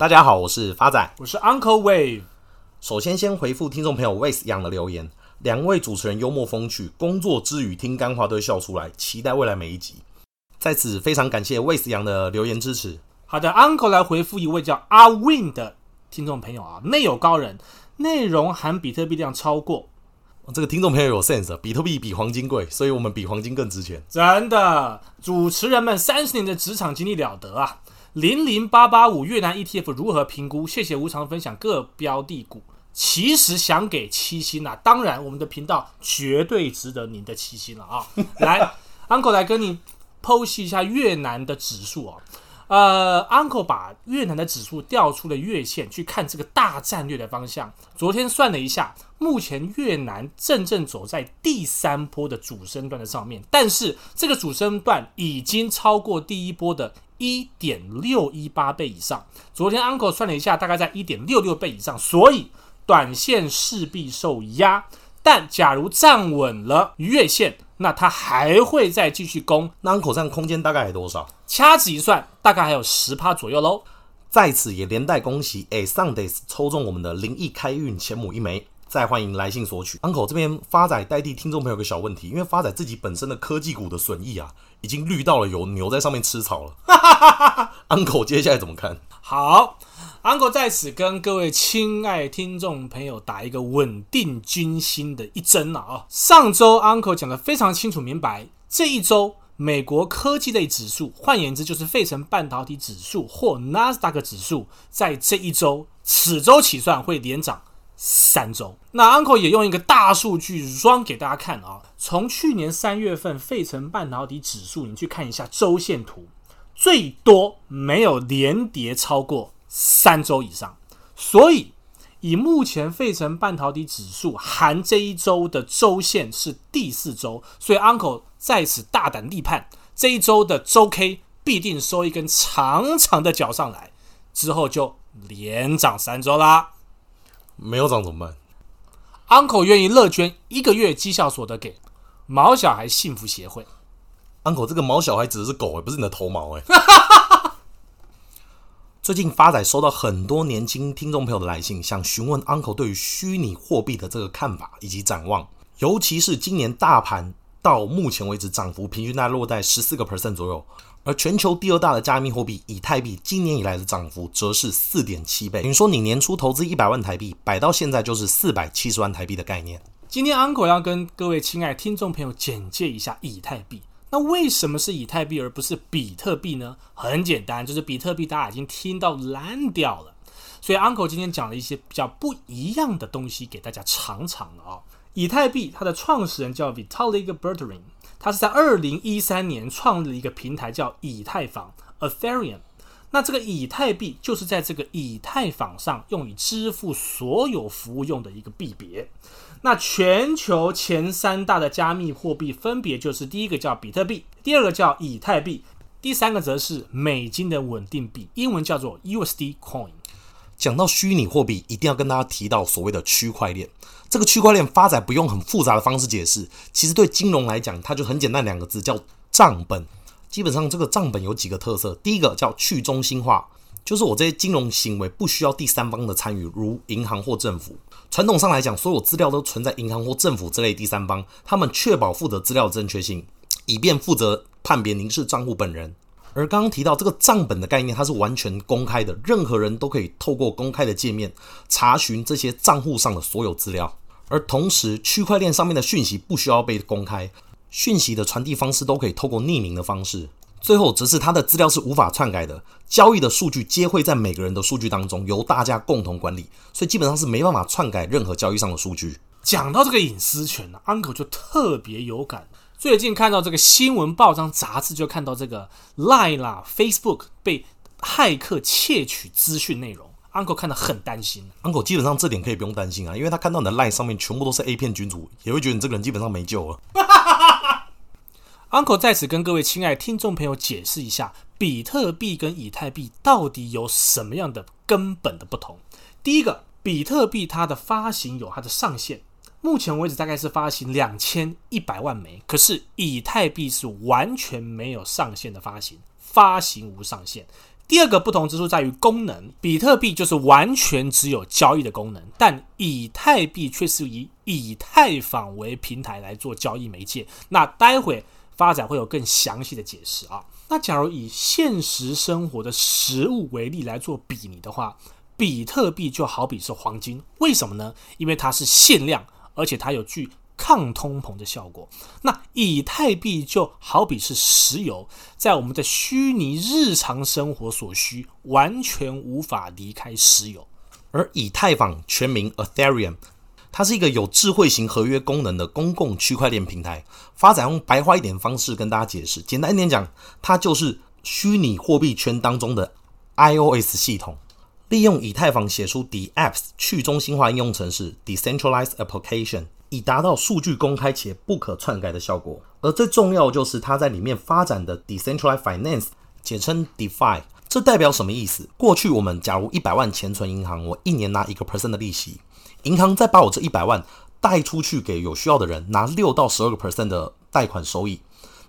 [0.00, 2.22] 大家好，我是发仔，我是 Uncle Wave。
[2.80, 5.10] 首先，先回复听众朋友 Wave 养的留言。
[5.40, 9.96] 两位主持人幽默风趣，工作之余听干话都会笑出来，期待未来每一集。
[10.58, 12.98] 在此非常感谢 Wave 养的留言支持。
[13.26, 15.76] 好的，Uncle 来回复一位叫阿 Win 的
[16.10, 17.58] 听众朋友啊，内有高人，
[17.98, 19.90] 内容含比特币量超过。
[20.54, 24.02] 这个听众朋友有 sense，比特币比黄金贵，所以我们比黄金更值钱。
[24.08, 27.80] 真的，主持人们三十年的职场经历了得啊！
[28.14, 30.66] 零零八八五越南 ETF 如何评估？
[30.66, 32.62] 谢谢无偿分享各标的股。
[32.92, 38.04] 其实想给七星啊，当然我们的频道绝对值得您的七星了啊！
[38.40, 38.68] 来
[39.08, 39.78] ，Uncle 来跟你
[40.20, 42.18] 剖析一下越南的指数啊。
[42.66, 47.72] 呃，Uncle 把越南的指数调出了月线，去看这个大战略的方向。
[47.96, 56.92] 昨天算了一下，目前越南正正走在第三波的主升段的上面，但是这个主升段已经超过第一波的。
[57.22, 62.50] 一点六一八倍以上，昨天 Uncle 算了一下，大概在一点六六倍以上，所以
[62.86, 64.86] 短线势必受压。
[65.22, 69.70] 但假如站稳了月线，那它还会再继续攻。
[69.82, 71.28] 那 Uncle 这样空间大概还多少？
[71.46, 73.82] 掐指一算，大概还有十趴左右喽。
[74.30, 78.66] 在此也连带恭喜诶 Sundays 抽中我们的灵异开运钱母一枚。
[78.90, 79.98] 再欢迎来信索取。
[79.98, 86.72] Uncle 这边发仔代替听众朋友个小问题，因为发仔自己本身的科技股的损益啊，已经绿到了有牛在上面吃草了。
[86.86, 88.98] 哈哈哈哈 Uncle 接下来怎么看？
[89.20, 89.78] 好
[90.24, 96.06] ，Uncle 在此跟各位亲爱听众朋友打一个稳定军心的一针了啊！
[96.08, 107.62] 上周 Uncle 讲得非常清楚明白，这一周美国科技类指数，换言之就是费城半导体指数或纳斯达克指数，在这一周此周起算会连涨。
[108.02, 111.82] 三周，那 Uncle 也用一个大数据 run 给大家看啊。
[111.98, 116.26] 从去年三月份费城半导体指数，你去看一下周线图，
[116.74, 120.78] 最多没有连跌超过三周以上。
[121.14, 121.74] 所以，
[122.20, 133.90] 以目前费城半导体指数含这一周的周线是第四周，所以 Uncle 在此大胆立判，这一周的周 K 必定收一根长长的脚上来，
[134.32, 134.96] 之后就
[135.28, 136.70] 连涨三周啦。
[137.62, 138.34] 没有涨怎么办
[139.28, 141.76] ？Uncle 愿意乐捐一个月绩效所得给
[142.26, 143.66] 毛小孩幸福协会。
[144.44, 146.62] Uncle 这个毛小孩指的是狗，不是你的头毛哎。
[149.02, 155.46] 最近发仔收到很多年轻听众朋友的来信，想询问 Uncle 对于虚拟货币的这个看法以及展望，
[155.78, 160.64] 尤其是今年大盘到目前为止涨幅平均大概落在十四个 percent 左右。
[161.02, 165.62] 而全球第二大的加密货币以太币，今年以来的涨幅则是四点七倍。
[165.62, 169.80] 等于说，你年初投资一百万台币，摆到现在就是四百七十万台币的概念。
[170.08, 173.82] 今天 Uncle 要跟各位亲爱听众朋友简介一下以太币。
[174.10, 176.76] 那为什么是以太币而不是比特币呢？
[176.92, 180.14] 很简单，就是比特币大家已经听到烂掉了。
[180.60, 184.80] 所以 Uncle 今天讲了一些比较不一样的东西给大家尝尝了啊。
[185.14, 187.80] 以太币它的创始人叫 Vitalik Buterin。
[188.20, 192.58] 他是在二零一三年创立了一个平台，叫以太坊 （Ethereum）。
[193.12, 199.08] 那这个以太币就是在这个以太坊上用于支付所有服务用的一个币别。
[199.62, 205.64] 那全球前三大的加密货币分别就是第一个叫比特币，第二个叫以太币，
[206.00, 209.90] 第三个则是美金的稳定币，英文叫做 USD Coin。
[210.60, 213.66] 讲到虚拟货币，一定要跟大家提到所谓的区块链。
[214.10, 219.00] 这个区块链发展不用很复杂的方式解释，其实对金融来讲，它就很简单，两个字叫
[219.30, 219.86] 账本。
[220.28, 223.46] 基本上这个账本有几个特色，第一个叫去中心化，
[223.86, 227.74] 就是我这些金融行为不需要第三方的参与，如银行或政府。
[228.10, 233.24] 传统上来讲，所有资料都存在银行或政府之类第三方，他们确保负责资料的正确性，
[233.64, 235.94] 以便负责判别您是账户本人。
[236.32, 241.32] 而刚刚提到这个账本的概念，它是完全公开的，任何人都可以透过公开的界面
[241.68, 243.98] 查询这些账户上的所有资料。
[244.28, 247.30] 而同时，区块链上面的讯息不需要被公开，
[247.68, 250.28] 讯息的传递方式都可以透过匿名的方式。
[250.60, 259.18] 最后，则是它的资料是无法篡改的，交易的数据皆会在每个人的数据当中由大家共同管理，所以基本上是没办法篡改任何交易上的数据。
[259.42, 262.46] 讲到这个隐私权呢，Uncle 就特别有感。
[262.80, 265.68] 最近看到这个新闻报章杂志，就看到这个
[265.98, 267.66] Line 啦、Facebook 被
[267.98, 271.50] 骇客窃取资讯内容，Uncle 看得很担心。
[271.62, 276.80] Uncle 基本上这点可以不用担心啊，因为他看到你的 Line 上面全部都是 A 片君主，也会觉得你这个人基本上没救了。
[278.70, 285.78] Uncle 在此跟各位亲爱的听众朋友解释一下，比特币跟以太币到底有什么样的根本的不同。
[286.22, 289.20] 第一个，比特币它的发行有它的上限。
[289.62, 297.46] 目前为止大概是发行两千一百万枚，可是以太币是完全没有上限的发行，发行无上限。
[297.86, 307.26] 第二个不同之处在于功能，比特币就是完全只有交易的功能，但以太币却是以以太坊为平台来做交易媒介。
[307.48, 308.24] 那待会
[308.56, 310.44] 发展会有更详细的解释啊。
[310.68, 314.96] 那假如以现实生活的实物为例来做比拟的话，
[315.36, 317.92] 比特币就好比是黄金，为什么呢？
[318.18, 321.88] 因为它是限量，而且它有具抗通膨的效果。
[322.22, 330.66] 那以太币就好比是石油，在我们的虚拟日常生活所需，完全无法离开石油。
[331.12, 333.16] 而以太坊全名 Ethereum，
[333.72, 337.04] 它是一个有智慧型合约功能的公共区块链平台。
[337.34, 340.06] 发展用白话一点方式跟大家解释，简单一点讲，
[340.42, 342.92] 它就是虚拟货币圈当中的
[343.36, 344.36] iOS 系统。
[344.90, 352.60] 利用以太坊写出 DApps 去中心化应用程式 Decentralized Application，以达到数据公开且不可篡改的效果。
[352.80, 356.06] 而最重要就是它在里面发展的 Decentralized Finance，
[356.42, 357.42] 简称 DeFi。
[357.68, 358.68] 这代表什么意思？
[358.76, 362.40] 过去我们假如一百万钱存银行，我一年拿一个 percent 的利息，
[362.82, 364.04] 银行再把我这一百万
[364.40, 368.20] 贷出去给有需要的人，拿六到十二个 percent 的贷款收益。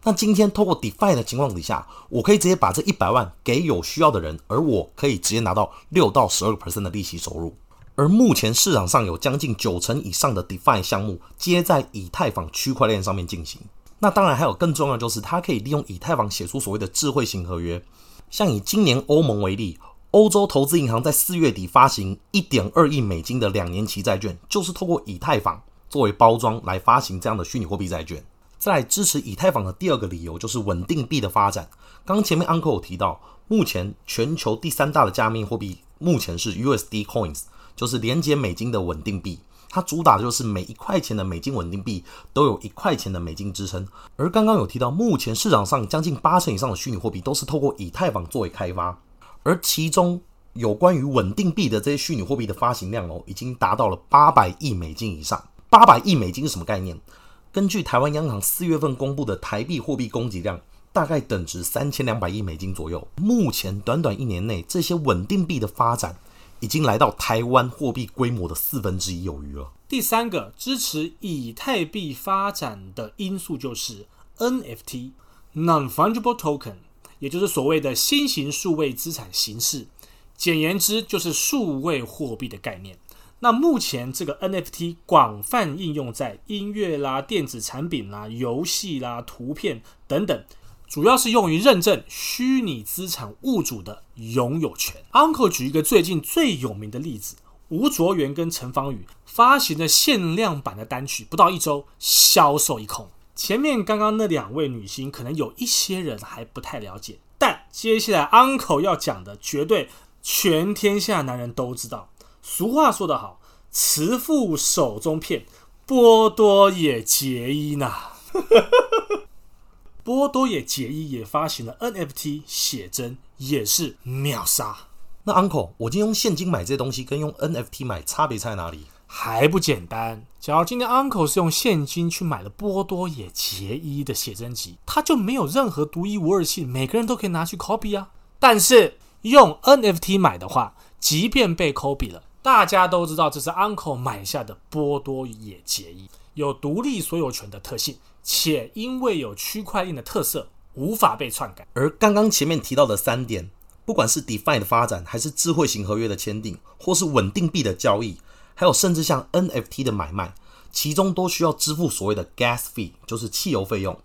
[0.03, 7.55] 那今天透过 DeFi 的情况底下，我可以直接把这一百万给有需要的人，而我可以直接拿到六到十二个 percent 的利息收入。
[7.93, 13.61] 而目前市场上有将近九成以上的 DeFi 项目皆在以太坊区块链上面进行。
[13.99, 17.83] 那当然还有更重要的就是，它可以利用以太坊写出所谓的智慧型合约。
[18.31, 19.77] 像以今年欧盟为例，
[20.09, 28.23] 欧洲投资银行在四月底发行一点二亿美金的两年期债券，就是透过以太坊作为包装来发行这样的虚拟货币债券。
[28.61, 31.67] 再来支持以太坊的第二个理由就是稳定币的发展。
[32.05, 37.41] 刚前面 Uncle 有提到，目前全球第三大的加密货币目前是 USD Coins，
[37.75, 39.39] 就是连接美金的稳定币。
[39.67, 42.03] 它主打的就是每一块钱的美金稳定币
[42.33, 43.87] 都有一块钱的美金支撑。
[44.15, 48.95] 而刚刚有提到，目前市场上将近八成以上的虚拟货币都是透过以太坊作为开发，
[49.41, 50.21] 而其中
[50.53, 55.43] 有关于稳定币的这些虚拟货币的发行量哦，已经达到了八百亿美金以上。
[55.67, 56.95] 八百亿美金是什么概念？
[57.53, 60.61] 根据台湾央行四月份公布的台币货币供给量，
[60.93, 63.05] 大概等值三千两百亿美金左右。
[63.17, 66.15] 目前短短一年内，这些稳定币的发展
[66.61, 69.69] 已经来到台湾货币规模的四分之一有余了。
[69.89, 74.05] 第三个支持以太币发展的因素就是
[74.37, 76.75] NFT（Non-Fungible Token），
[77.19, 79.87] 也就是所谓的新型数位资产形式，
[80.37, 82.97] 简言之就是数位货币的概念。
[83.43, 90.43] 那目前这个 NFT 广泛应用在音乐啦、电子产品啦、游戏啦、图片等等，
[90.87, 95.01] 主要是用于认证虚拟资产物主的拥有权。
[95.13, 97.35] Uncle 举一个最近最有名的例子：
[97.69, 103.09] 吴卓源跟陈芳语发行的限量版的单曲，不到一周销售一空。
[103.33, 109.89] 前面刚刚那两位女星，可能有一些人还不太了解，但接下来 Uncle 要讲的，绝对
[110.21, 112.10] 全天下男人都知道。
[112.41, 113.39] 俗话说得好，
[113.69, 115.45] 慈父手中片，
[115.85, 117.91] 波多野结衣呢。
[120.03, 124.75] 波多野结衣也发行了 NFT 写真，也是秒杀。
[125.23, 128.87] 那 Uncle，我今天用现金买这些东西，跟用 NFT 买差别在哪里？
[129.05, 130.25] 还不简单。
[130.39, 138.09] 假如今天 Uncle 是用现金去买了波多野结衣的写真集，他就没有任何独一无二性，每个人都可以拿去 copy 啊。
[138.39, 142.23] 但是用 NFT 买的话，即便被 copy 了。
[142.43, 151.67] 大家都知道这是 Uncle 买下的波多野结衣，有独立所有权的特性，且因为有区块链的特色，无法被篡改。
[151.73, 153.51] 而刚刚前面提到的三点，
[153.85, 158.17] 不管是 DeFi 的发展，还是智慧型合约的签订，或是稳定币的交易，
[158.55, 160.33] 还有甚至像 NFT 的买卖，
[160.71, 163.99] 其中都需要支付所谓的 Gas Fee，就是汽油费用。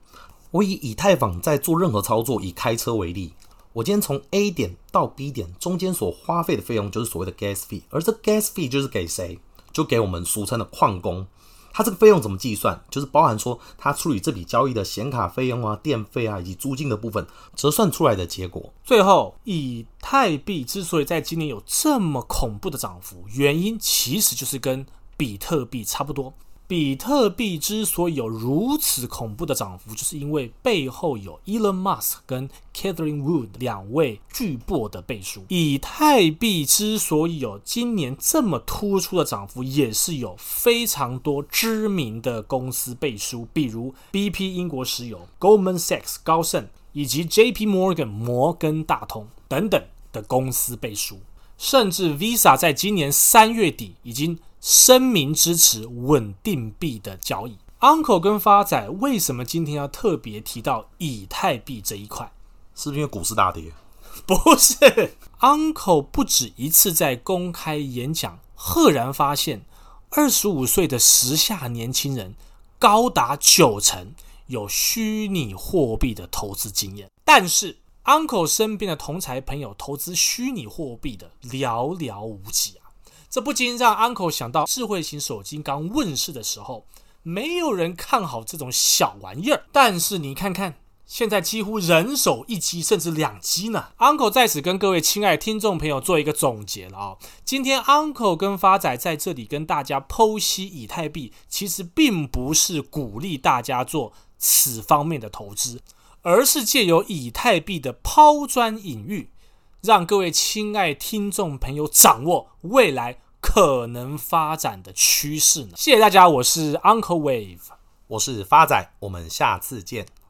[0.51, 3.33] 我以以太坊在做任何操作，以开车为例。
[3.77, 9.39] 我今天从 A 点到 B 点中间所花费的费用就是所谓的 gas fee，而这 gas fee 就是给谁？
[9.71, 11.27] 就给我们俗称的矿工。
[11.75, 12.83] 它这个费用怎么计算？
[12.89, 18.73] 就是包含说他处理这笔交易的显卡费用啊、电费啊以及租金的部分折算出来的结果。
[18.83, 24.87] 最后，以太币之所以在今年有这么恐怖的涨幅，原因其实就是跟
[25.19, 26.33] 比特币差不多。
[26.69, 35.45] 比特币之所以有如此恐怖的涨幅，就是因为背后有 Elon Musk 跟 Catherine Wood 两位巨擘的背书。
[35.49, 49.81] 以太币之所以有今年这么突出的涨幅，也是有非常多知名的公司背书，比如 BP 英国石油、Goldman Sachs 高盛以及 JP Morgan 摩根大通等等
[50.13, 51.21] 的公司背书，
[51.59, 54.39] 甚至 Visa 在今年三月底已经。
[54.59, 57.57] 声明支持稳定币的交易。
[57.79, 62.33] Uncle 跟发仔为什么今天要特别提到以太币这一块？
[62.75, 63.71] 是不是因为股市大跌？
[64.27, 69.65] 不是，Uncle 不止一次在公开演讲，赫然发现，
[70.11, 72.35] 二十五岁的时下年轻人
[72.81, 74.15] 高达九成
[74.49, 82.95] 有虚拟货币的投资经验，但是 Uncle 身边的同侪朋友投资虚拟货币的寥寥无几啊！
[83.29, 86.87] 这不禁让 Uncle 想到智慧型手机刚问世的时候，
[87.23, 90.77] 没有人看好这种小玩意儿，但是你看看。
[91.05, 93.91] 现在几乎人手一机，甚至两机呢。
[93.99, 105.81] Uncle 在此跟各位亲爱的听众朋友做一个总结了啊、今天 Uncle 跟发仔在这里跟大家剖析以太币，其实并不是鼓励大家做此方面的投资，
[106.27, 109.31] 而是借由以太币的抛砖引玉，
[109.81, 115.75] 让各位亲爱听众朋友掌握未来可能发展的趋势呢。
[115.77, 117.61] 谢谢大家，我是 Uncle Wave，
[118.09, 120.05] 我是发仔，我们下次见。